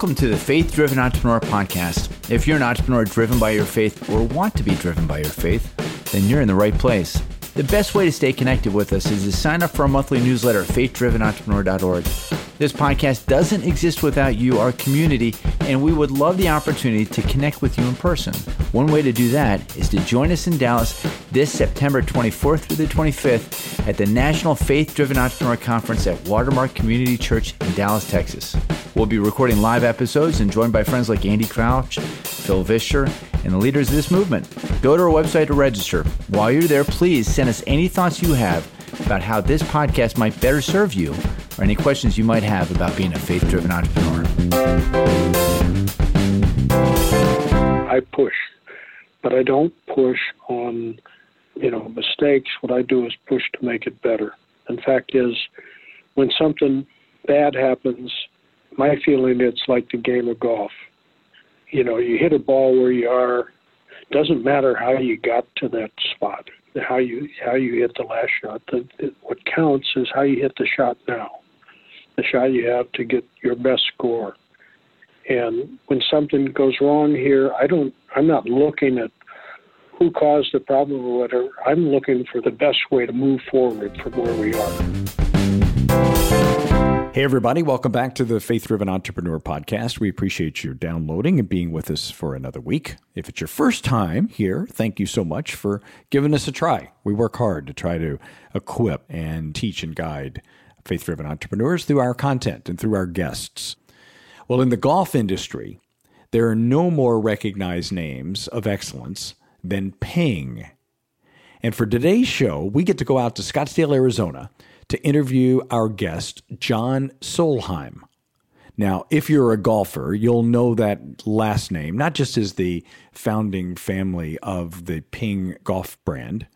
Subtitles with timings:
[0.00, 2.30] Welcome to the Faith Driven Entrepreneur Podcast.
[2.30, 5.28] If you're an entrepreneur driven by your faith or want to be driven by your
[5.28, 5.76] faith,
[6.10, 7.22] then you're in the right place.
[7.52, 10.18] The best way to stay connected with us is to sign up for our monthly
[10.18, 12.04] newsletter at faithdrivenentrepreneur.org.
[12.56, 17.20] This podcast doesn't exist without you, our community, and we would love the opportunity to
[17.20, 18.32] connect with you in person.
[18.72, 22.86] One way to do that is to join us in Dallas this September 24th through
[22.86, 28.10] the 25th at the National Faith Driven Entrepreneur Conference at Watermark Community Church in Dallas,
[28.10, 28.56] Texas.
[29.00, 33.08] We'll be recording live episodes and joined by friends like Andy Crouch, Phil Vischer,
[33.44, 34.46] and the leaders of this movement.
[34.82, 36.04] Go to our website to register.
[36.28, 38.70] While you're there, please send us any thoughts you have
[39.06, 41.14] about how this podcast might better serve you
[41.56, 44.22] or any questions you might have about being a faith driven entrepreneur.
[47.88, 48.36] I push,
[49.22, 51.00] but I don't push on,
[51.54, 52.50] you know, mistakes.
[52.60, 54.34] What I do is push to make it better.
[54.68, 55.34] And fact is,
[56.16, 56.86] when something
[57.26, 58.12] bad happens,
[58.76, 60.70] my feeling it's like the game of golf.
[61.70, 63.52] You know, you hit a ball where you are.
[64.10, 66.48] Doesn't matter how you got to that spot,
[66.88, 68.62] how you how you hit the last shot.
[68.70, 71.30] The, what counts is how you hit the shot now,
[72.16, 74.34] the shot you have to get your best score.
[75.28, 77.94] And when something goes wrong here, I don't.
[78.16, 79.12] I'm not looking at
[79.96, 81.50] who caused the problem or whatever.
[81.64, 85.19] I'm looking for the best way to move forward from where we are.
[87.20, 90.00] Hey, everybody, welcome back to the Faith Driven Entrepreneur Podcast.
[90.00, 92.96] We appreciate you downloading and being with us for another week.
[93.14, 96.92] If it's your first time here, thank you so much for giving us a try.
[97.04, 98.18] We work hard to try to
[98.54, 100.40] equip and teach and guide
[100.86, 103.76] faith driven entrepreneurs through our content and through our guests.
[104.48, 105.78] Well, in the golf industry,
[106.30, 110.70] there are no more recognized names of excellence than Ping.
[111.62, 114.50] And for today's show, we get to go out to Scottsdale, Arizona
[114.90, 118.02] to interview our guest, John Solheim.
[118.76, 123.76] Now, if you're a golfer, you'll know that last name, not just as the founding
[123.76, 126.46] family of the Ping golf brand,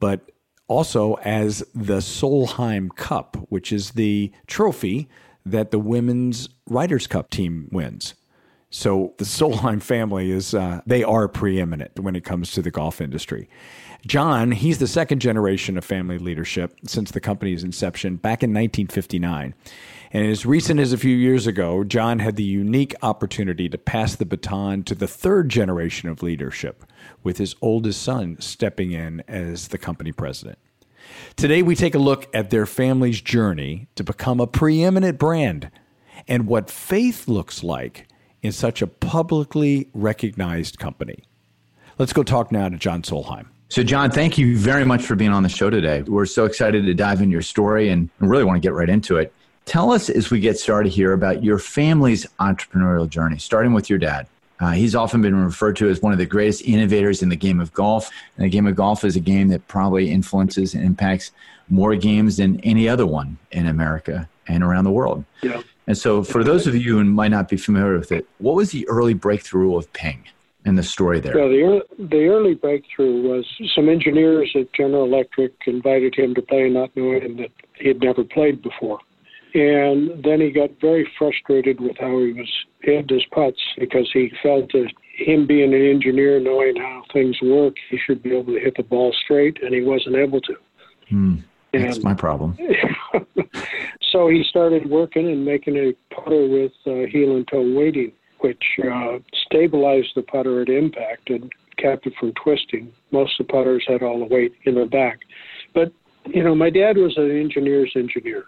[0.00, 0.32] but
[0.68, 5.08] also as the Solheim Cup, which is the trophy
[5.44, 8.14] that the women's Ryder's Cup team wins.
[8.70, 13.00] So the Solheim family is, uh, they are preeminent when it comes to the golf
[13.00, 13.48] industry.
[14.06, 19.54] John, he's the second generation of family leadership since the company's inception back in 1959.
[20.12, 24.14] And as recent as a few years ago, John had the unique opportunity to pass
[24.14, 26.84] the baton to the third generation of leadership,
[27.22, 30.58] with his oldest son stepping in as the company president.
[31.34, 35.70] Today, we take a look at their family's journey to become a preeminent brand
[36.28, 38.05] and what faith looks like
[38.46, 41.24] in such a publicly recognized company.
[41.98, 43.46] Let's go talk now to John Solheim.
[43.68, 46.02] So, John, thank you very much for being on the show today.
[46.02, 49.16] We're so excited to dive into your story and really want to get right into
[49.16, 49.32] it.
[49.64, 53.98] Tell us as we get started here about your family's entrepreneurial journey, starting with your
[53.98, 54.28] dad.
[54.60, 57.60] Uh, he's often been referred to as one of the greatest innovators in the game
[57.60, 58.10] of golf.
[58.36, 61.32] And the game of golf is a game that probably influences and impacts
[61.68, 65.24] more games than any other one in America and around the world.
[65.42, 65.60] Yeah.
[65.86, 68.72] And so, for those of you who might not be familiar with it, what was
[68.72, 70.24] the early breakthrough of Ping?
[70.66, 71.34] in the story there?
[71.36, 76.42] Well, the early, the early breakthrough was some engineers at General Electric invited him to
[76.42, 78.98] play, not knowing that he had never played before.
[79.54, 82.52] And then he got very frustrated with how he was
[82.82, 87.74] hit his putts because he felt that him being an engineer, knowing how things work,
[87.88, 90.56] he should be able to hit the ball straight, and he wasn't able to.
[91.08, 91.36] Hmm.
[91.72, 92.56] That's my problem.
[94.12, 98.62] so he started working and making a putter with uh, heel and toe weighting which
[98.84, 102.92] uh, stabilized the putter at impact and kept it from twisting.
[103.10, 105.20] Most of the putters had all the weight in the back.
[105.74, 105.92] But,
[106.26, 108.44] you know, my dad was an engineer's engineer.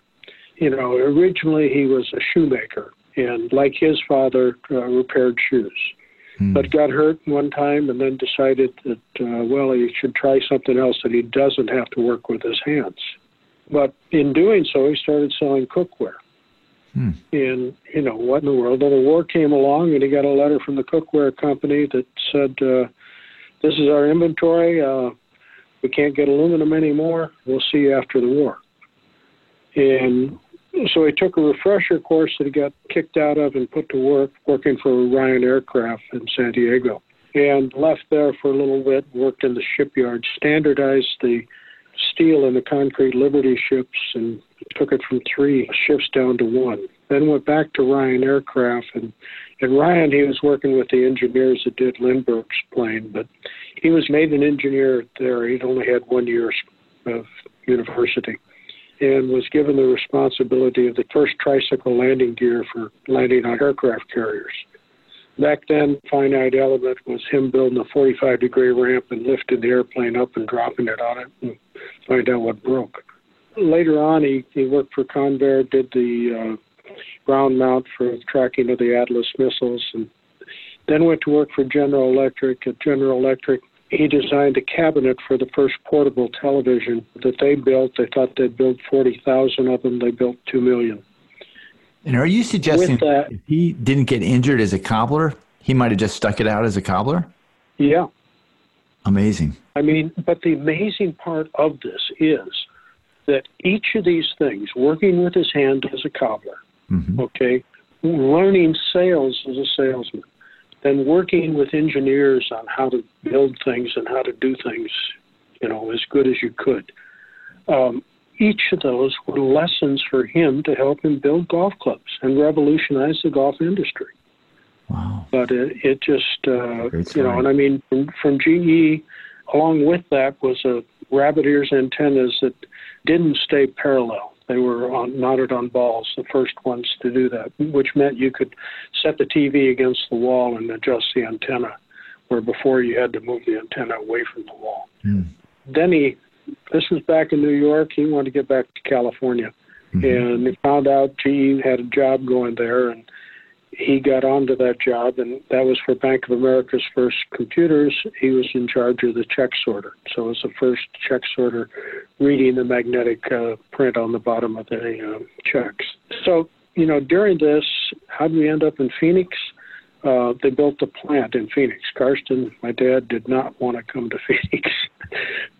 [0.56, 5.72] You know, originally he was a shoemaker and, like his father, uh, repaired shoes.
[6.38, 6.52] Hmm.
[6.52, 10.78] But got hurt one time and then decided that, uh, well, he should try something
[10.78, 12.98] else that he doesn't have to work with his hands.
[13.70, 16.14] But in doing so, he started selling cookware.
[16.94, 17.10] Hmm.
[17.32, 18.80] And, you know, what in the world?
[18.80, 22.06] Then the war came along and he got a letter from the cookware company that
[22.32, 22.88] said, uh,
[23.62, 24.80] this is our inventory.
[24.80, 25.10] Uh,
[25.82, 27.32] we can't get aluminum anymore.
[27.46, 28.58] We'll see you after the war.
[29.74, 30.38] And
[30.92, 33.98] so he took a refresher course that he got kicked out of and put to
[33.98, 37.02] work working for Ryan Aircraft in San Diego.
[37.34, 41.42] And left there for a little bit, worked in the shipyard, standardized the
[42.12, 44.40] steel and the concrete Liberty ships and
[44.76, 46.86] took it from three shifts down to one.
[47.08, 49.12] Then went back to Ryan Aircraft, and
[49.60, 53.26] and Ryan he was working with the engineers that did Lindbergh's plane, but
[53.82, 55.48] he was made an engineer there.
[55.48, 56.52] He'd only had one year
[57.06, 57.24] of
[57.66, 58.36] university,
[59.00, 64.10] and was given the responsibility of the first tricycle landing gear for landing on aircraft
[64.12, 64.52] carriers.
[65.38, 70.16] Back then, finite element was him building a 45 degree ramp and lifting the airplane
[70.16, 71.56] up and dropping it on it and
[72.08, 73.04] find out what broke.
[73.56, 76.92] Later on, he, he worked for Convair, did the uh,
[77.24, 80.10] ground mount for tracking of the Atlas missiles, and
[80.88, 82.66] then went to work for General Electric.
[82.66, 87.92] At General Electric, he designed a cabinet for the first portable television that they built.
[87.96, 89.98] They thought they'd build 40,000 of them.
[89.98, 91.02] They built 2 million.
[92.04, 95.90] And are you suggesting that, if he didn't get injured as a cobbler, he might
[95.90, 97.26] have just stuck it out as a cobbler?
[97.78, 98.06] Yeah.
[99.04, 99.56] Amazing.
[99.74, 102.48] I mean, but the amazing part of this is
[103.26, 106.58] that each of these things, working with his hand as a cobbler,
[106.90, 107.20] mm-hmm.
[107.20, 107.64] okay,
[108.02, 110.22] learning sales as a salesman,
[110.82, 114.90] then working with engineers on how to build things and how to do things,
[115.60, 116.92] you know, as good as you could.
[117.66, 118.02] Um,
[118.38, 123.20] each of those were lessons for him to help him build golf clubs and revolutionize
[123.22, 124.06] the golf industry.
[124.88, 125.26] Wow.
[125.30, 129.02] But it, it just, uh, you know, and I mean, from, from GE,
[129.52, 132.54] along with that was a rabbit ears antennas that
[133.04, 134.32] didn't stay parallel.
[134.48, 138.30] They were on, mounted on balls, the first ones to do that, which meant you
[138.30, 138.54] could
[139.02, 141.76] set the TV against the wall and adjust the antenna,
[142.28, 144.88] where before you had to move the antenna away from the wall.
[145.04, 145.28] Mm.
[145.66, 146.16] Then he
[146.72, 147.90] this was back in New York.
[147.94, 149.52] He wanted to get back to California,
[149.94, 150.04] mm-hmm.
[150.04, 153.04] and he found out GE had a job going there, and
[153.70, 157.94] he got onto that job, and that was for Bank of America's first computers.
[158.20, 161.68] He was in charge of the check sorter, so it was the first check sorter
[162.18, 165.84] reading the magnetic uh, print on the bottom of the uh, checks.
[166.24, 167.64] So, you know, during this,
[168.08, 169.36] how did we end up in Phoenix?
[170.04, 171.80] Uh, they built a plant in Phoenix.
[171.96, 174.70] Karsten, my dad, did not want to come to Phoenix,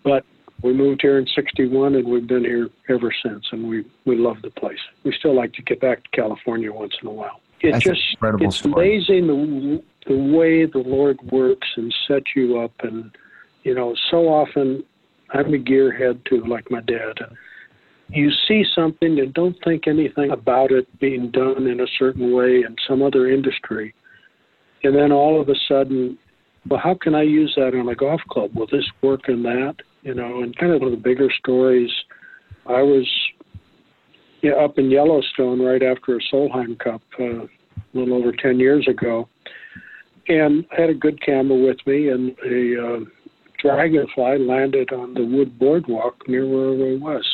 [0.05, 0.25] but
[0.63, 4.37] we moved here in 61 and we've been here ever since and we we love
[4.43, 7.73] the place we still like to get back to california once in a while it
[7.73, 8.01] That's just
[8.41, 8.97] it's story.
[8.97, 13.17] amazing the the way the lord works and sets you up and
[13.63, 14.83] you know so often
[15.31, 17.15] i'm a gearhead too like my dad.
[18.11, 22.63] You see something and don't think anything about it being done in a certain way
[22.67, 23.95] in some other industry.
[24.83, 26.19] And then all of a sudden
[26.69, 28.51] well how can i use that on a golf club?
[28.55, 29.77] Will this work in that?
[30.03, 31.91] You know, and kind of one of the bigger stories.
[32.67, 33.07] I was
[34.43, 37.49] yeah, up in Yellowstone right after a Solheim Cup uh, a
[37.93, 39.29] little over 10 years ago,
[40.29, 43.01] and I had a good camera with me, and a uh,
[43.59, 47.27] dragonfly landed on the wood boardwalk near where I was.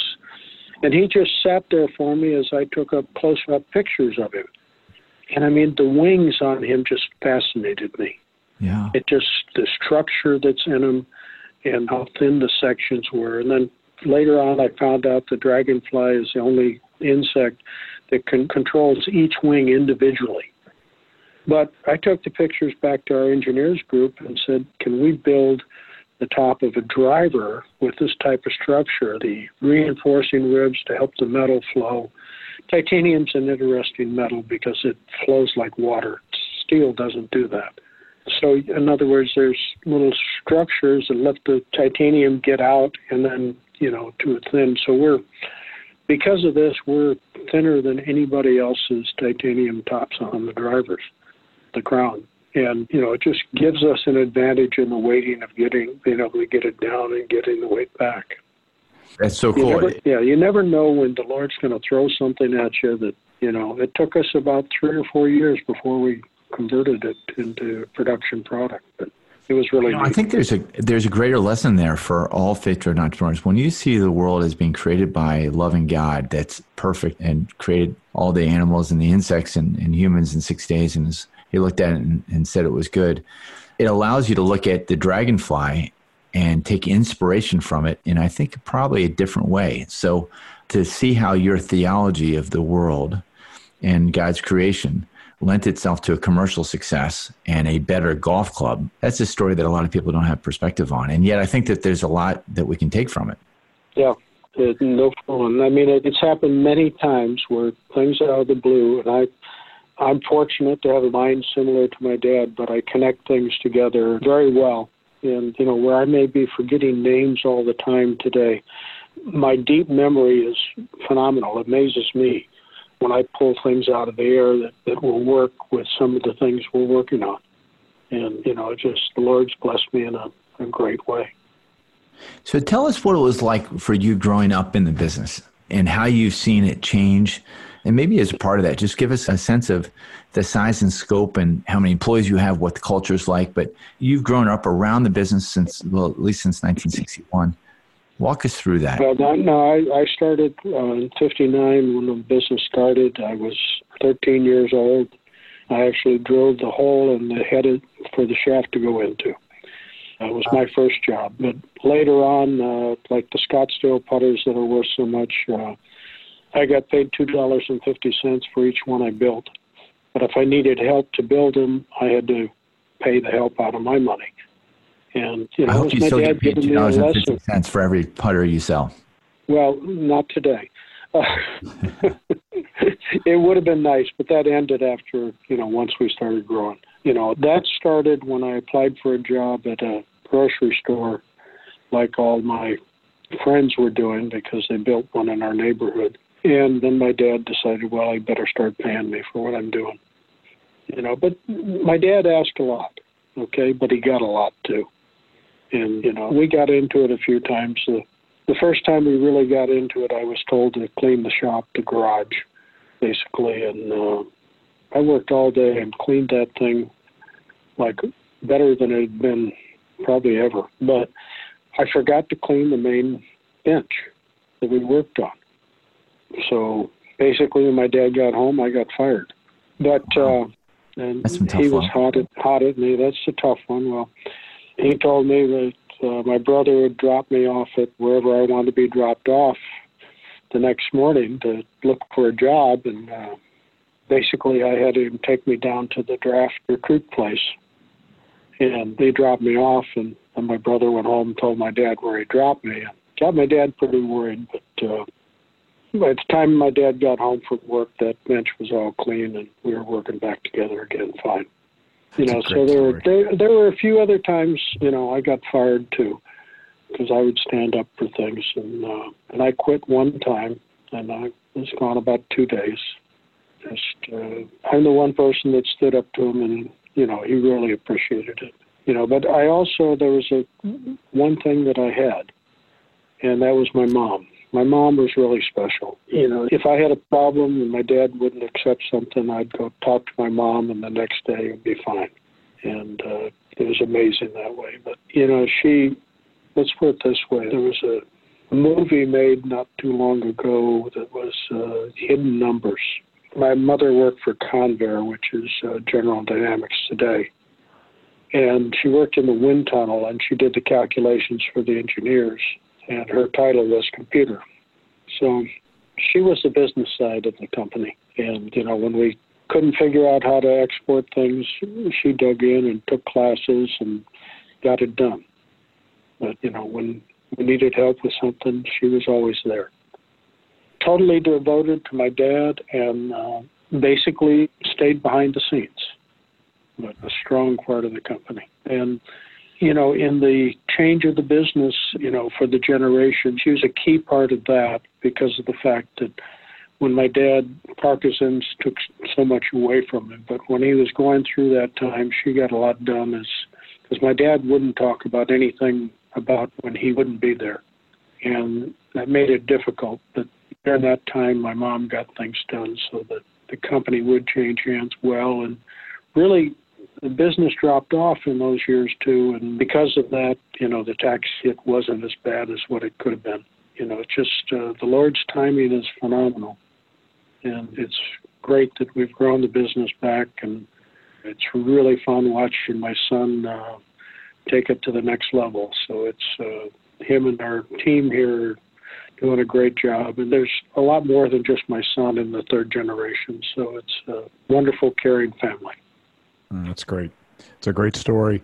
[0.82, 4.32] And he just sat there for me as I took up close up pictures of
[4.32, 4.46] him.
[5.34, 8.18] And I mean, the wings on him just fascinated me.
[8.60, 8.90] Yeah.
[8.94, 11.06] It just, the structure that's in him,
[11.64, 13.40] and how thin the sections were.
[13.40, 13.70] And then
[14.04, 17.62] later on, I found out the dragonfly is the only insect
[18.10, 20.52] that can controls each wing individually.
[21.46, 25.62] But I took the pictures back to our engineers group and said, can we build
[26.24, 31.12] the top of a driver with this type of structure, the reinforcing ribs to help
[31.18, 32.10] the metal flow.
[32.70, 36.22] Titanium's an interesting metal because it flows like water.
[36.64, 37.78] Steel doesn't do that.
[38.40, 43.56] So, in other words, there's little structures that let the titanium get out and then,
[43.80, 44.76] you know, to a thin.
[44.86, 45.18] So we're,
[46.08, 47.16] because of this, we're
[47.52, 51.02] thinner than anybody else's titanium tops on the drivers,
[51.74, 52.26] the crown.
[52.54, 56.20] And, you know, it just gives us an advantage in the waiting of getting, being
[56.20, 58.38] able to get it down and getting the weight back.
[59.18, 59.70] That's so cool.
[59.70, 63.16] Never, yeah, you never know when the Lord's going to throw something at you that,
[63.40, 67.86] you know, it took us about three or four years before we converted it into
[67.94, 68.84] production product.
[68.98, 69.10] But
[69.48, 69.92] it was really.
[69.92, 73.44] You know, I think there's a there's a greater lesson there for all faith-driven entrepreneurs.
[73.44, 77.56] When you see the world as being created by a loving God that's perfect and
[77.58, 81.60] created all the animals and the insects and, and humans in six days, and he
[81.60, 83.22] looked at it and, and said it was good.
[83.78, 85.92] It allows you to look at the dragonfly
[86.34, 89.86] and take inspiration from it in I think probably a different way.
[89.88, 90.28] So
[90.68, 93.22] to see how your theology of the world
[93.82, 95.06] and God's creation
[95.40, 98.88] lent itself to a commercial success and a better golf club.
[99.00, 101.10] That's a story that a lot of people don't have perspective on.
[101.10, 103.38] And yet I think that there's a lot that we can take from it.
[103.94, 104.14] Yeah,
[104.80, 105.60] no problem.
[105.60, 109.26] I mean, it's happened many times where things out of the blue, and I,
[109.98, 114.18] I'm fortunate to have a mind similar to my dad, but I connect things together
[114.22, 114.90] very well.
[115.22, 118.62] And, you know, where I may be forgetting names all the time today,
[119.24, 120.56] my deep memory is
[121.06, 121.58] phenomenal.
[121.60, 122.48] It amazes me
[122.98, 126.22] when I pull things out of the air that, that will work with some of
[126.22, 127.38] the things we're working on.
[128.10, 131.32] And, you know, just the Lord's blessed me in a, a great way.
[132.44, 135.42] So tell us what it was like for you growing up in the business.
[135.70, 137.42] and how you've seen it change.
[137.84, 139.90] And maybe as part of that, just give us a sense of
[140.32, 143.52] the size and scope and how many employees you have, what the culture is like.
[143.52, 147.56] But you've grown up around the business since, well, at least since 1961.
[148.18, 149.00] Walk us through that.
[149.00, 153.18] Well, no, I, I started uh, in 59 when the business started.
[153.20, 153.58] I was
[154.00, 155.08] 13 years old.
[155.68, 157.64] I actually drilled the hole and the head
[158.14, 159.34] for the shaft to go into.
[160.20, 161.34] That was my first job.
[161.40, 165.74] But later on, uh, like the Scottsdale putters that are worth so much, uh,
[166.54, 169.46] I got paid two dollars and fifty cents for each one I built.
[170.12, 172.48] But if I needed help to build them, I had to
[173.02, 174.32] pay the help out of my money.
[175.14, 177.80] And you know, I hope you still get paid two dollars and fifty cents for
[177.80, 178.94] every putter you sell.
[179.48, 180.70] Well, not today.
[181.12, 181.22] Uh,
[183.26, 186.78] it would have been nice, but that ended after you know once we started growing.
[187.02, 191.22] You know that started when I applied for a job at a grocery store,
[191.92, 192.76] like all my
[193.42, 196.18] friends were doing because they built one in our neighborhood.
[196.44, 199.98] And then my dad decided, well, I better start paying me for what I'm doing.
[200.86, 202.92] You know, but my dad asked a lot,
[203.38, 204.86] okay, but he got a lot too.
[205.72, 207.82] And, you know, we got into it a few times.
[207.86, 208.02] The,
[208.46, 211.66] the first time we really got into it, I was told to clean the shop,
[211.74, 212.36] the garage,
[213.00, 213.64] basically.
[213.64, 214.24] And uh,
[214.94, 216.90] I worked all day and cleaned that thing
[217.78, 217.98] like
[218.42, 219.52] better than it had been
[220.04, 220.64] probably ever.
[220.82, 221.10] But
[221.78, 223.24] I forgot to clean the main
[223.64, 223.90] bench
[224.60, 225.32] that we worked on.
[226.50, 229.32] So basically, when my dad got home, I got fired.
[229.80, 230.46] But uh,
[230.96, 232.96] and he was hot at, hot at me.
[232.96, 233.90] That's a tough one.
[233.90, 234.10] Well,
[234.76, 238.66] he told me that uh, my brother would drop me off at wherever I wanted
[238.66, 239.56] to be dropped off
[240.52, 243.34] the next morning to look for a job, and uh,
[244.08, 247.40] basically I had him take me down to the draft recruit place,
[248.60, 251.96] and they dropped me off, and, and my brother went home and told my dad
[252.00, 252.84] where he dropped me.
[253.18, 255.04] Got my dad pretty worried, but uh,
[255.98, 259.48] by the time my dad got home from work, that bench was all clean, and
[259.62, 261.46] we were working back together again fine.
[262.16, 265.20] You know, so there were there, there were a few other times, you know, I
[265.20, 266.20] got fired too,
[266.90, 270.58] because I would stand up for things, and uh, and I quit one time,
[270.92, 272.78] and I was gone about two days.
[273.62, 277.34] Just uh, I'm the one person that stood up to him, and you know, he
[277.34, 278.54] really appreciated it.
[278.84, 280.44] You know, but I also there was a
[281.12, 282.32] one thing that I had,
[283.22, 285.98] and that was my mom my mom was really special.
[286.06, 289.72] You know, if I had a problem and my dad wouldn't accept something, I'd go
[289.82, 292.10] talk to my mom, and the next day it would be fine.
[292.62, 294.78] And uh, it was amazing that way.
[294.82, 295.96] But you know, she
[296.54, 301.12] let's put it this way: there was a movie made not too long ago that
[301.12, 302.80] was uh, Hidden Numbers.
[303.36, 307.28] My mother worked for Convair, which is uh, General Dynamics today.
[308.32, 312.40] And she worked in the wind tunnel and she did the calculations for the engineers
[312.88, 314.40] and her title was computer.
[315.20, 315.44] So
[316.12, 317.96] she was the business side of the company.
[318.18, 322.66] And, you know, when we couldn't figure out how to export things, she dug in
[322.66, 324.04] and took classes and
[324.62, 325.24] got it done.
[326.20, 327.02] But, you know, when
[327.36, 329.70] we needed help with something, she was always there.
[330.84, 333.40] Totally devoted to my dad and uh,
[333.80, 335.70] basically stayed behind the scenes,
[336.78, 338.48] but a strong part of the company.
[338.66, 339.00] And
[339.58, 343.64] you know, in the change of the business, you know, for the generation, she was
[343.64, 346.12] a key part of that because of the fact that
[346.78, 348.74] when my dad, Parkinson's took
[349.14, 352.52] so much away from him, but when he was going through that time, she got
[352.52, 353.26] a lot done as
[353.82, 357.62] because my dad wouldn't talk about anything about when he wouldn't be there.
[358.24, 360.00] And that made it difficult.
[360.14, 360.26] But
[360.64, 363.20] during that time, my mom got things done so that
[363.50, 365.58] the company would change hands well and
[366.14, 366.54] really
[367.04, 370.94] the business dropped off in those years too, and because of that, you know, the
[370.94, 373.44] tax hit wasn't as bad as what it could have been.
[373.76, 376.56] You know, it's just uh, the Lord's timing is phenomenal,
[377.42, 377.94] and it's
[378.40, 380.66] great that we've grown the business back, and
[381.24, 383.76] it's really fun watching my son uh,
[384.48, 385.70] take it to the next level.
[385.86, 388.56] So it's uh, him and our team here
[389.20, 390.18] doing a great job.
[390.18, 393.42] And there's a lot more than just my son in the third generation.
[393.54, 395.74] So it's a wonderful, caring family.
[396.54, 397.10] Mm, that's great.
[397.58, 398.42] It's a great story.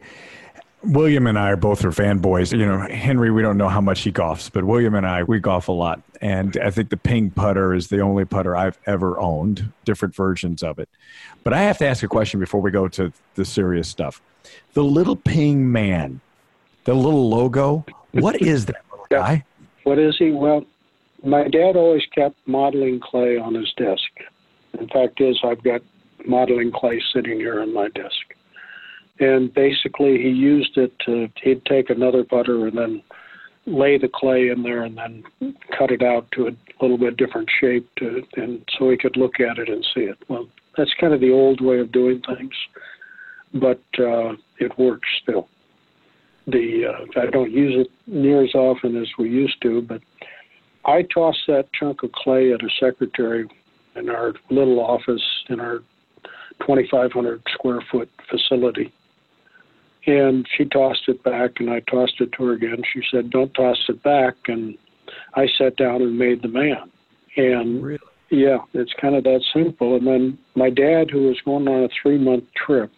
[0.83, 2.57] William and I are both are fanboys.
[2.57, 5.38] You know, Henry, we don't know how much he golfs, but William and I, we
[5.38, 6.00] golf a lot.
[6.23, 10.62] And I think the ping putter is the only putter I've ever owned, different versions
[10.62, 10.88] of it.
[11.45, 14.23] But I have to ask a question before we go to the serious stuff.
[14.73, 16.21] The little ping man,
[16.85, 19.45] the little logo, what is that little guy?
[19.85, 20.31] What is he?
[20.31, 20.64] Well,
[21.23, 24.11] my dad always kept modeling clay on his desk.
[24.79, 25.83] In fact, is I've got
[26.27, 28.35] modeling clay sitting here on my desk.
[29.19, 33.03] And basically, he used it to, he'd take another putter and then
[33.67, 35.23] lay the clay in there and then
[35.79, 39.39] cut it out to a little bit different shape to, and so he could look
[39.41, 40.17] at it and see it.
[40.29, 42.55] Well, that's kind of the old way of doing things,
[43.55, 45.49] but uh, it works still.
[46.47, 50.00] The uh, I don't use it near as often as we used to, but
[50.85, 53.47] I toss that chunk of clay at a secretary
[53.95, 55.81] in our little office in our
[56.61, 58.93] 2,500 square foot facility
[60.07, 62.83] and she tossed it back, and I tossed it to her again.
[62.93, 64.76] She said, "Don't toss it back." And
[65.35, 66.90] I sat down and made the man.
[67.37, 67.99] And really?
[68.31, 69.97] yeah, it's kind of that simple.
[69.97, 72.90] And then my dad, who was going on a three-month trip,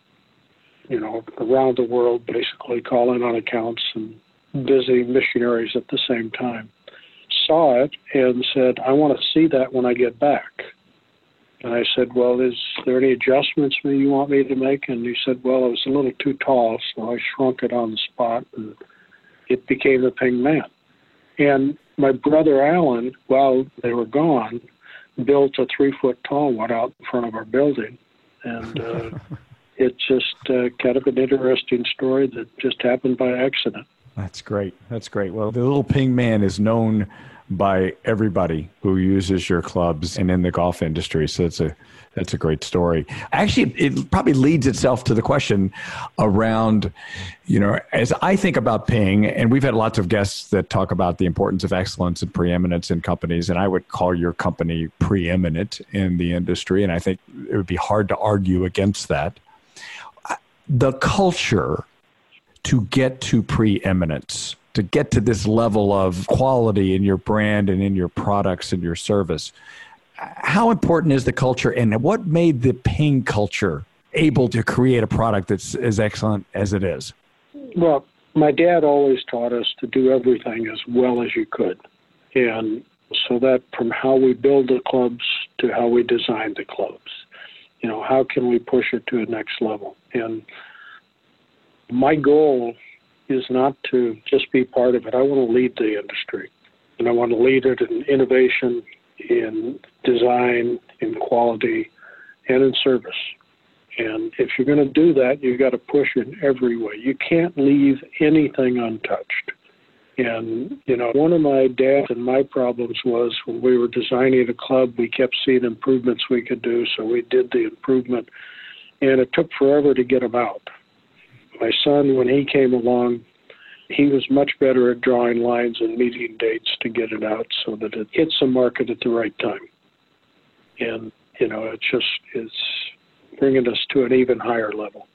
[0.89, 4.15] you know, around the world, basically calling on accounts and
[4.55, 6.71] visiting missionaries at the same time,
[7.47, 10.65] saw it and said, "I want to see that when I get back."
[11.63, 12.55] And I said, Well, is
[12.85, 14.89] there any adjustments you want me to make?
[14.89, 17.93] And he said, Well, it was a little too tall, so I shrunk it on
[17.93, 18.75] the spot and
[19.49, 20.65] it became the Ping Man.
[21.39, 24.61] And my brother Alan, while they were gone,
[25.25, 27.99] built a three foot tall one out in front of our building.
[28.45, 29.11] And uh,
[29.77, 33.87] it's just uh, kind of an interesting story that just happened by accident.
[34.17, 34.75] That's great.
[34.91, 35.33] That's great.
[35.33, 37.07] Well, the little Ping Man is known
[37.57, 41.29] by everybody who uses your clubs and in the golf industry.
[41.29, 41.75] So it's a
[42.15, 43.07] that's a great story.
[43.33, 45.73] Actually, it probably leads itself to the question
[46.19, 46.93] around,
[47.47, 50.91] you know, as I think about Ping, and we've had lots of guests that talk
[50.91, 54.89] about the importance of excellence and preeminence in companies, and I would call your company
[54.99, 57.19] preeminent in the industry, and I think
[57.49, 59.39] it would be hard to argue against that.
[60.69, 61.85] The culture
[62.65, 67.83] to get to preeminence to get to this level of quality in your brand and
[67.83, 69.53] in your products and your service.
[70.15, 75.07] How important is the culture and what made the Ping culture able to create a
[75.07, 77.13] product that's as excellent as it is?
[77.77, 81.79] Well, my dad always taught us to do everything as well as you could.
[82.35, 82.85] And
[83.29, 85.25] so that from how we build the clubs
[85.59, 87.11] to how we design the clubs,
[87.81, 89.97] you know, how can we push it to the next level?
[90.15, 90.43] And
[91.91, 92.75] my goal
[93.33, 95.15] is not to just be part of it.
[95.15, 96.51] I want to lead the industry,
[96.99, 98.83] and I want to lead it in innovation,
[99.29, 101.91] in design, in quality,
[102.49, 103.11] and in service.
[103.99, 106.95] And if you're going to do that, you've got to push in every way.
[106.99, 109.53] You can't leave anything untouched.
[110.19, 114.49] And, you know, one of my dad's and my problems was when we were designing
[114.49, 116.85] a club, we kept seeing improvements we could do.
[116.97, 118.29] So we did the improvement,
[119.01, 120.63] and it took forever to get them out
[121.61, 123.25] my son, when he came along,
[123.89, 127.77] he was much better at drawing lines and meeting dates to get it out so
[127.77, 129.69] that it hits the market at the right time.
[130.81, 132.55] And you know, it's just it's
[133.39, 135.09] bringing us to an even higher level.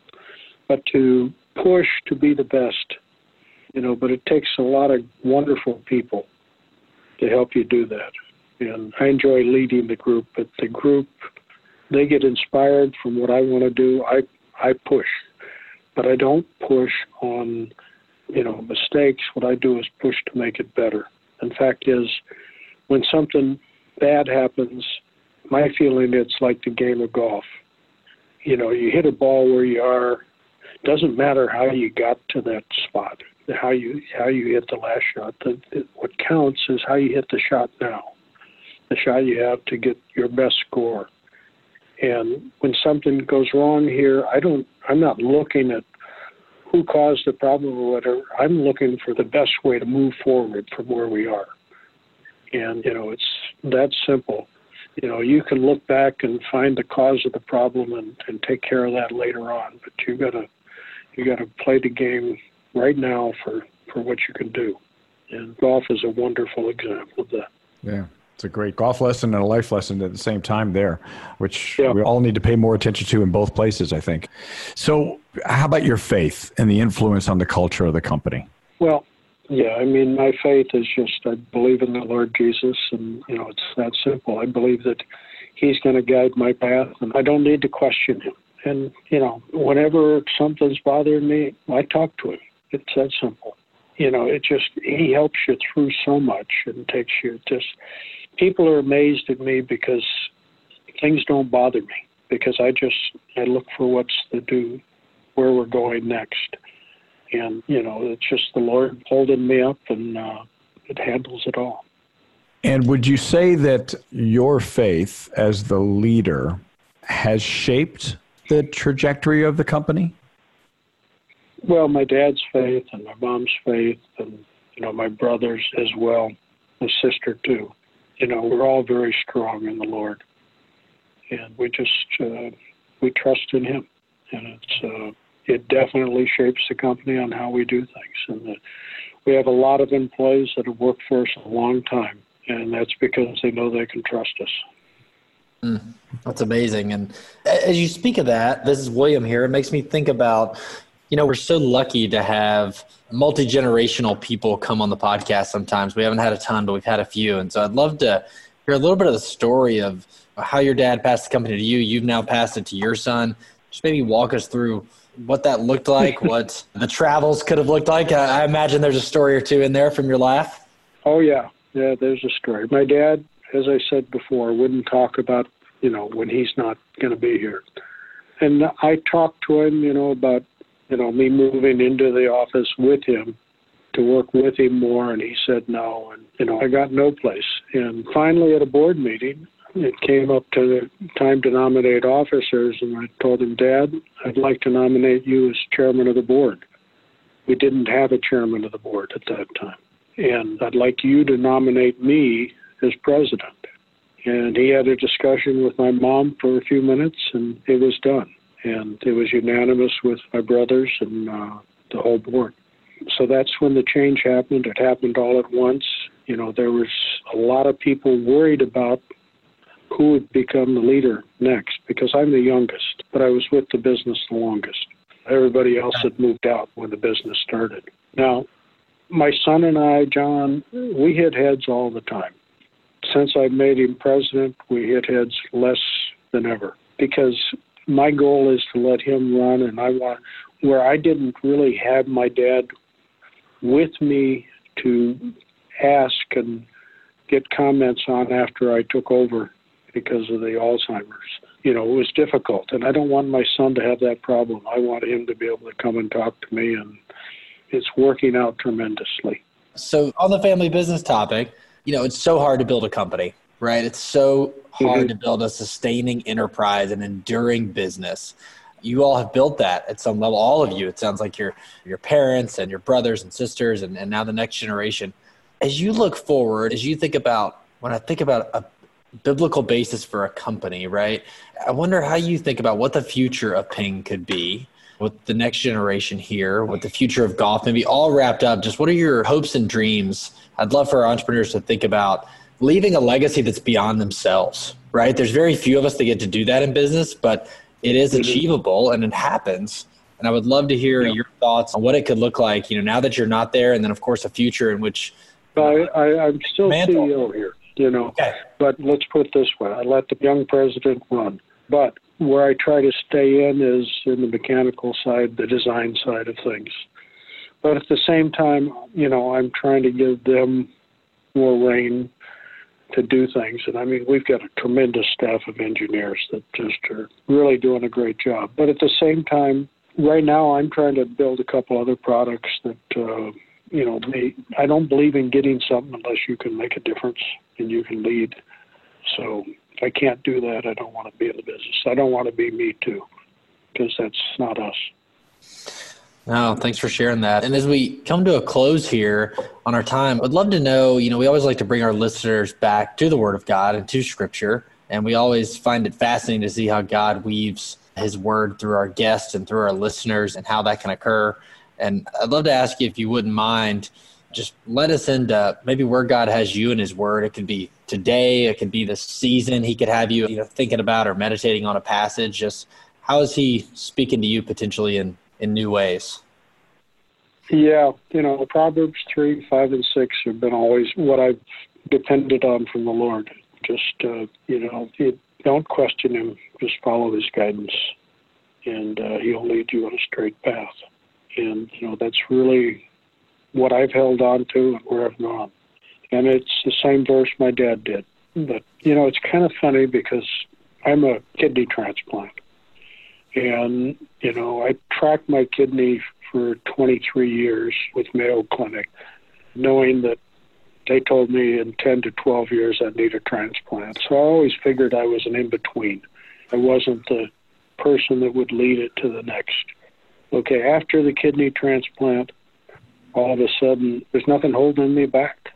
[0.67, 2.99] But to push to be the best,
[3.73, 6.25] you know, but it takes a lot of wonderful people
[7.19, 8.11] to help you do that.
[8.59, 11.07] And I enjoy leading the group, but the group
[11.89, 14.03] they get inspired from what I want to do.
[14.05, 14.21] I
[14.61, 15.07] I push
[15.97, 17.73] but I don't push on,
[18.27, 19.23] you know, mistakes.
[19.33, 21.07] What I do is push to make it better.
[21.41, 22.07] In fact, is
[22.85, 23.59] when something
[23.99, 24.85] bad happens,
[25.49, 27.43] my feeling it's like the game of golf.
[28.43, 30.25] You know, you hit a ball where you are.
[30.83, 33.17] Doesn't matter how you got to that spot,
[33.59, 35.33] how you how you hit the last shot.
[35.43, 38.03] The, the, what counts is how you hit the shot now,
[38.89, 41.09] the shot you have to get your best score.
[42.01, 44.67] And when something goes wrong here, I don't.
[44.87, 45.83] I'm not looking at
[46.71, 48.23] who caused the problem or whatever.
[48.39, 51.47] I'm looking for the best way to move forward from where we are.
[52.53, 53.27] And you know, it's
[53.63, 54.47] that simple.
[55.01, 58.41] You know, you can look back and find the cause of the problem and, and
[58.43, 59.79] take care of that later on.
[59.83, 60.47] But you gotta
[61.15, 62.37] you gotta play the game
[62.73, 64.77] right now for for what you can do.
[65.29, 67.49] And golf is a wonderful example of that.
[67.83, 68.05] Yeah.
[68.37, 70.99] It's a great golf lesson and a life lesson at the same time there,
[71.39, 71.91] which yeah.
[71.91, 74.27] we all need to pay more attention to in both places, I think.
[74.75, 78.47] So, how about your faith and the influence on the culture of the company?
[78.77, 79.07] Well,
[79.49, 83.39] yeah, I mean, my faith is just I believe in the Lord Jesus, and you
[83.39, 84.37] know, it's that simple.
[84.37, 85.01] I believe that
[85.55, 88.33] He's going to guide my path, and I don't need to question Him.
[88.65, 92.39] And you know, whenever something's bothering me, I talk to Him.
[92.69, 93.57] It's that simple.
[93.95, 97.65] You know, it just He helps you through so much and takes you just
[98.37, 100.05] people are amazed at me because
[101.01, 102.95] things don't bother me because I just
[103.35, 104.79] I look for what's to do,
[105.35, 106.55] where we're going next,
[107.31, 110.43] and you know it's just the Lord holding me up and uh,
[110.85, 111.85] it handles it all.
[112.63, 116.59] And would you say that your faith as the leader
[117.03, 118.17] has shaped
[118.49, 120.13] the trajectory of the company?
[121.63, 124.43] Well, my dad's faith and my mom's faith and
[124.75, 126.31] You know, my brothers as well,
[126.81, 127.71] my sister too.
[128.17, 130.23] You know, we're all very strong in the Lord,
[131.29, 132.49] and we just uh,
[133.01, 133.87] we trust in Him,
[134.31, 135.11] and it's uh,
[135.45, 138.17] it definitely shapes the company on how we do things.
[138.27, 138.55] And the,
[139.25, 142.73] we have a lot of employees that have worked for us a long time, and
[142.73, 144.49] that's because they know they can trust us.
[145.63, 145.81] Mm,
[146.23, 146.93] that's amazing.
[146.93, 147.13] And
[147.45, 149.43] as you speak of that, this is William here.
[149.43, 150.59] It makes me think about,
[151.09, 155.95] you know, we're so lucky to have multi generational people come on the podcast sometimes.
[155.95, 157.39] We haven't had a ton, but we've had a few.
[157.39, 158.25] And so I'd love to
[158.65, 160.05] hear a little bit of the story of
[160.37, 161.79] how your dad passed the company to you.
[161.79, 163.35] You've now passed it to your son.
[163.71, 164.85] Just maybe walk us through
[165.25, 168.11] what that looked like, what the travels could have looked like.
[168.11, 170.61] I, I imagine there's a story or two in there from your life.
[171.05, 171.49] Oh, yeah.
[171.73, 172.67] Yeah, there's a story.
[172.69, 175.47] My dad, as I said before, wouldn't talk about,
[175.81, 177.63] you know, when he's not going to be here.
[178.39, 180.43] And I talked to him, you know, about,
[180.89, 183.35] you know, me moving into the office with him
[183.93, 186.11] to work with him more, and he said no.
[186.13, 187.43] And, you know, I got no place.
[187.73, 192.77] And finally, at a board meeting, it came up to the time to nominate officers,
[192.81, 193.91] and I told him, Dad,
[194.25, 196.65] I'd like to nominate you as chairman of the board.
[197.47, 199.77] We didn't have a chairman of the board at that time.
[200.17, 203.53] And I'd like you to nominate me as president.
[204.25, 207.97] And he had a discussion with my mom for a few minutes, and it was
[208.01, 208.33] done.
[208.67, 211.57] And it was unanimous with my brothers and uh,
[211.91, 212.53] the whole board.
[213.17, 214.65] So that's when the change happened.
[214.65, 215.85] It happened all at once.
[216.25, 216.89] You know, there was
[217.33, 219.01] a lot of people worried about
[219.89, 223.77] who would become the leader next because I'm the youngest, but I was with the
[223.77, 224.85] business the longest.
[225.29, 227.89] Everybody else had moved out when the business started.
[228.15, 228.45] Now,
[229.09, 232.33] my son and I, John, we hit heads all the time.
[233.13, 235.79] Since I made him president, we hit heads less
[236.31, 237.37] than ever because
[237.87, 240.19] my goal is to let him run, and I want
[240.61, 242.67] where I didn't really have my dad
[243.61, 244.47] with me
[244.83, 245.33] to
[245.81, 246.65] ask and
[247.27, 249.51] get comments on after I took over
[249.93, 251.41] because of the Alzheimer's.
[251.63, 254.61] You know, it was difficult, and I don't want my son to have that problem.
[254.67, 256.97] I want him to be able to come and talk to me, and
[257.69, 259.43] it's working out tremendously.
[259.75, 261.51] So, on the family business topic,
[261.83, 263.83] you know, it's so hard to build a company, right?
[263.83, 265.07] It's so hard mm-hmm.
[265.07, 268.35] to build a sustaining enterprise, and enduring business.
[268.81, 270.37] You all have built that at some level.
[270.37, 270.87] All of you.
[270.87, 274.33] It sounds like your your parents and your brothers and sisters, and, and now the
[274.33, 275.13] next generation.
[275.61, 278.63] As you look forward, as you think about when I think about a
[279.23, 281.23] biblical basis for a company, right?
[281.65, 284.67] I wonder how you think about what the future of Ping could be
[284.99, 288.61] with the next generation here, with the future of golf, maybe all wrapped up.
[288.61, 290.31] Just what are your hopes and dreams?
[290.57, 292.27] I'd love for our entrepreneurs to think about
[292.59, 295.15] leaving a legacy that's beyond themselves, right?
[295.15, 297.49] There's very few of us that get to do that in business, but
[297.83, 298.21] it is mm-hmm.
[298.21, 299.85] achievable and it happens.
[300.19, 301.13] And I would love to hear yeah.
[301.13, 303.73] your thoughts on what it could look like, you know, now that you're not there,
[303.73, 305.13] and then of course a future in which.
[305.55, 307.07] I, I, I'm still mantle.
[307.07, 308.07] CEO here you know.
[308.07, 308.33] Okay.
[308.59, 311.39] But let's put it this way: I let the young president run,
[311.69, 316.27] but where I try to stay in is in the mechanical side, the design side
[316.27, 316.69] of things.
[317.61, 320.69] But at the same time, you know, I'm trying to give them
[321.35, 322.09] more reign
[322.93, 323.61] to do things.
[323.67, 327.83] And I mean, we've got a tremendous staff of engineers that just are really doing
[327.83, 328.51] a great job.
[328.55, 332.49] But at the same time, right now, I'm trying to build a couple other products
[332.63, 332.77] that.
[332.95, 333.31] Uh,
[333.69, 337.17] you know, me, I don't believe in getting something unless you can make a difference
[337.57, 338.33] and you can lead.
[339.17, 341.75] So if I can't do that, I don't want to be in the business.
[341.85, 343.01] I don't want to be me too,
[343.73, 345.96] because that's not us.
[346.27, 347.45] No, thanks for sharing that.
[347.45, 349.33] And as we come to a close here
[349.65, 351.93] on our time, I'd love to know, you know, we always like to bring our
[351.93, 354.65] listeners back to the Word of God and to Scripture.
[354.89, 358.89] And we always find it fascinating to see how God weaves His Word through our
[358.89, 361.37] guests and through our listeners and how that can occur.
[361.79, 363.89] And I'd love to ask you if you wouldn't mind,
[364.33, 367.23] just let us into maybe where God has you in His Word.
[367.23, 370.43] It could be today, it could be the season He could have you, you know,
[370.43, 372.37] thinking about or meditating on a passage.
[372.37, 372.67] Just
[372.99, 376.21] how is He speaking to you potentially in in new ways?
[377.49, 381.39] Yeah, you know, Proverbs three, five, and six have been always what I've
[381.89, 383.31] depended on from the Lord.
[383.63, 387.71] Just uh, you know, you don't question Him; just follow His guidance,
[388.65, 390.75] and uh, He'll lead you on a straight path
[391.37, 392.89] and you know that's really
[393.53, 395.51] what I've held on to and where I've gone.
[396.11, 398.05] And it's the same verse my dad did.
[398.35, 400.27] But you know, it's kind of funny because
[400.85, 402.31] I'm a kidney transplant,
[403.37, 408.89] and you know, I tracked my kidney for 23 years with Mayo Clinic,
[409.55, 410.19] knowing that
[410.87, 413.99] they told me in 10 to 12 years I'd need a transplant.
[414.07, 416.01] So I always figured I was an in between.
[416.51, 417.27] I wasn't the
[417.77, 419.65] person that would lead it to the next
[420.33, 422.31] Okay, after the kidney transplant,
[423.13, 425.53] all of a sudden, there's nothing holding me back.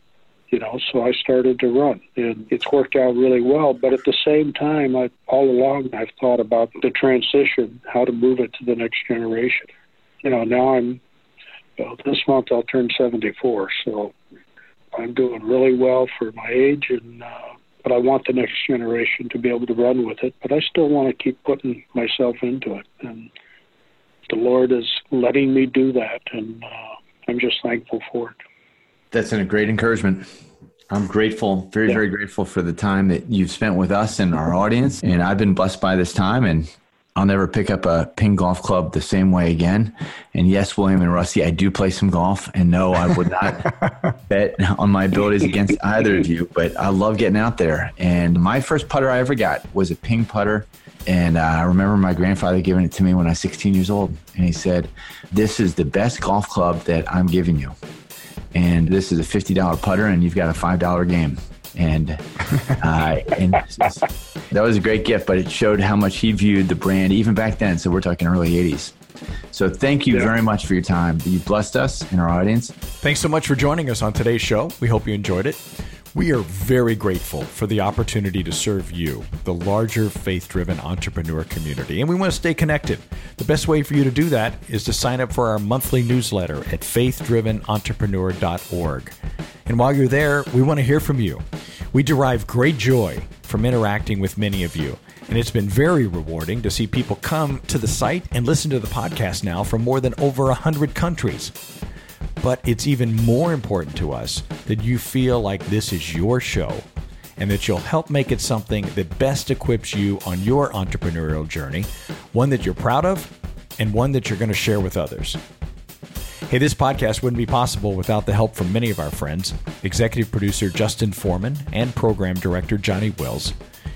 [0.52, 3.72] You know, so I started to run, and it's worked out really well.
[3.72, 8.12] But at the same time, I all along I've thought about the transition, how to
[8.12, 9.66] move it to the next generation.
[10.22, 11.00] You know, now I'm
[11.78, 14.12] well, this month I'll turn 74, so
[14.98, 19.28] I'm doing really well for my age, and uh, but I want the next generation
[19.30, 20.34] to be able to run with it.
[20.42, 23.30] But I still want to keep putting myself into it, and
[24.30, 26.94] the Lord is letting me do that, and uh,
[27.28, 28.36] I'm just thankful for it.
[29.12, 30.26] That's a great encouragement.
[30.90, 31.94] I'm grateful, very, yeah.
[31.94, 35.02] very grateful for the time that you've spent with us and our audience.
[35.02, 36.44] And I've been blessed by this time.
[36.44, 36.70] And
[37.14, 39.94] I'll never pick up a ping golf club the same way again.
[40.32, 42.50] And yes, William and Rusty, I do play some golf.
[42.54, 46.88] And no, I would not bet on my abilities against either of you, but I
[46.88, 47.92] love getting out there.
[47.98, 50.66] And my first putter I ever got was a ping putter.
[51.06, 53.90] And uh, I remember my grandfather giving it to me when I was 16 years
[53.90, 54.16] old.
[54.36, 54.88] And he said,
[55.32, 57.72] This is the best golf club that I'm giving you.
[58.54, 61.38] And this is a $50 putter, and you've got a $5 game
[61.76, 62.10] and
[62.82, 65.26] uh, and that was a great gift.
[65.26, 67.78] But it showed how much he viewed the brand even back then.
[67.78, 68.92] So we're talking early '80s.
[69.52, 70.24] So thank you yeah.
[70.24, 71.18] very much for your time.
[71.24, 72.70] You blessed us and our audience.
[72.70, 74.70] Thanks so much for joining us on today's show.
[74.80, 75.56] We hope you enjoyed it.
[76.14, 81.42] We are very grateful for the opportunity to serve you, the larger faith driven entrepreneur
[81.44, 82.98] community, and we want to stay connected.
[83.38, 86.02] The best way for you to do that is to sign up for our monthly
[86.02, 89.12] newsletter at faithdrivenentrepreneur.org.
[89.64, 91.40] And while you're there, we want to hear from you.
[91.94, 94.98] We derive great joy from interacting with many of you.
[95.28, 98.78] And it's been very rewarding to see people come to the site and listen to
[98.78, 101.52] the podcast now from more than over 100 countries.
[102.42, 106.82] But it's even more important to us that you feel like this is your show
[107.36, 111.84] and that you'll help make it something that best equips you on your entrepreneurial journey,
[112.32, 113.40] one that you're proud of
[113.78, 115.36] and one that you're going to share with others.
[116.50, 120.30] Hey, this podcast wouldn't be possible without the help from many of our friends executive
[120.30, 123.54] producer Justin Forman and program director Johnny Wills.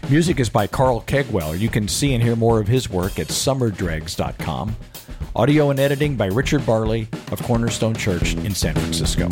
[0.09, 1.59] Music is by Carl Kegwell.
[1.59, 4.77] You can see and hear more of his work at summerdregs.com.
[5.35, 9.29] Audio and editing by Richard Barley of Cornerstone Church in San Francisco.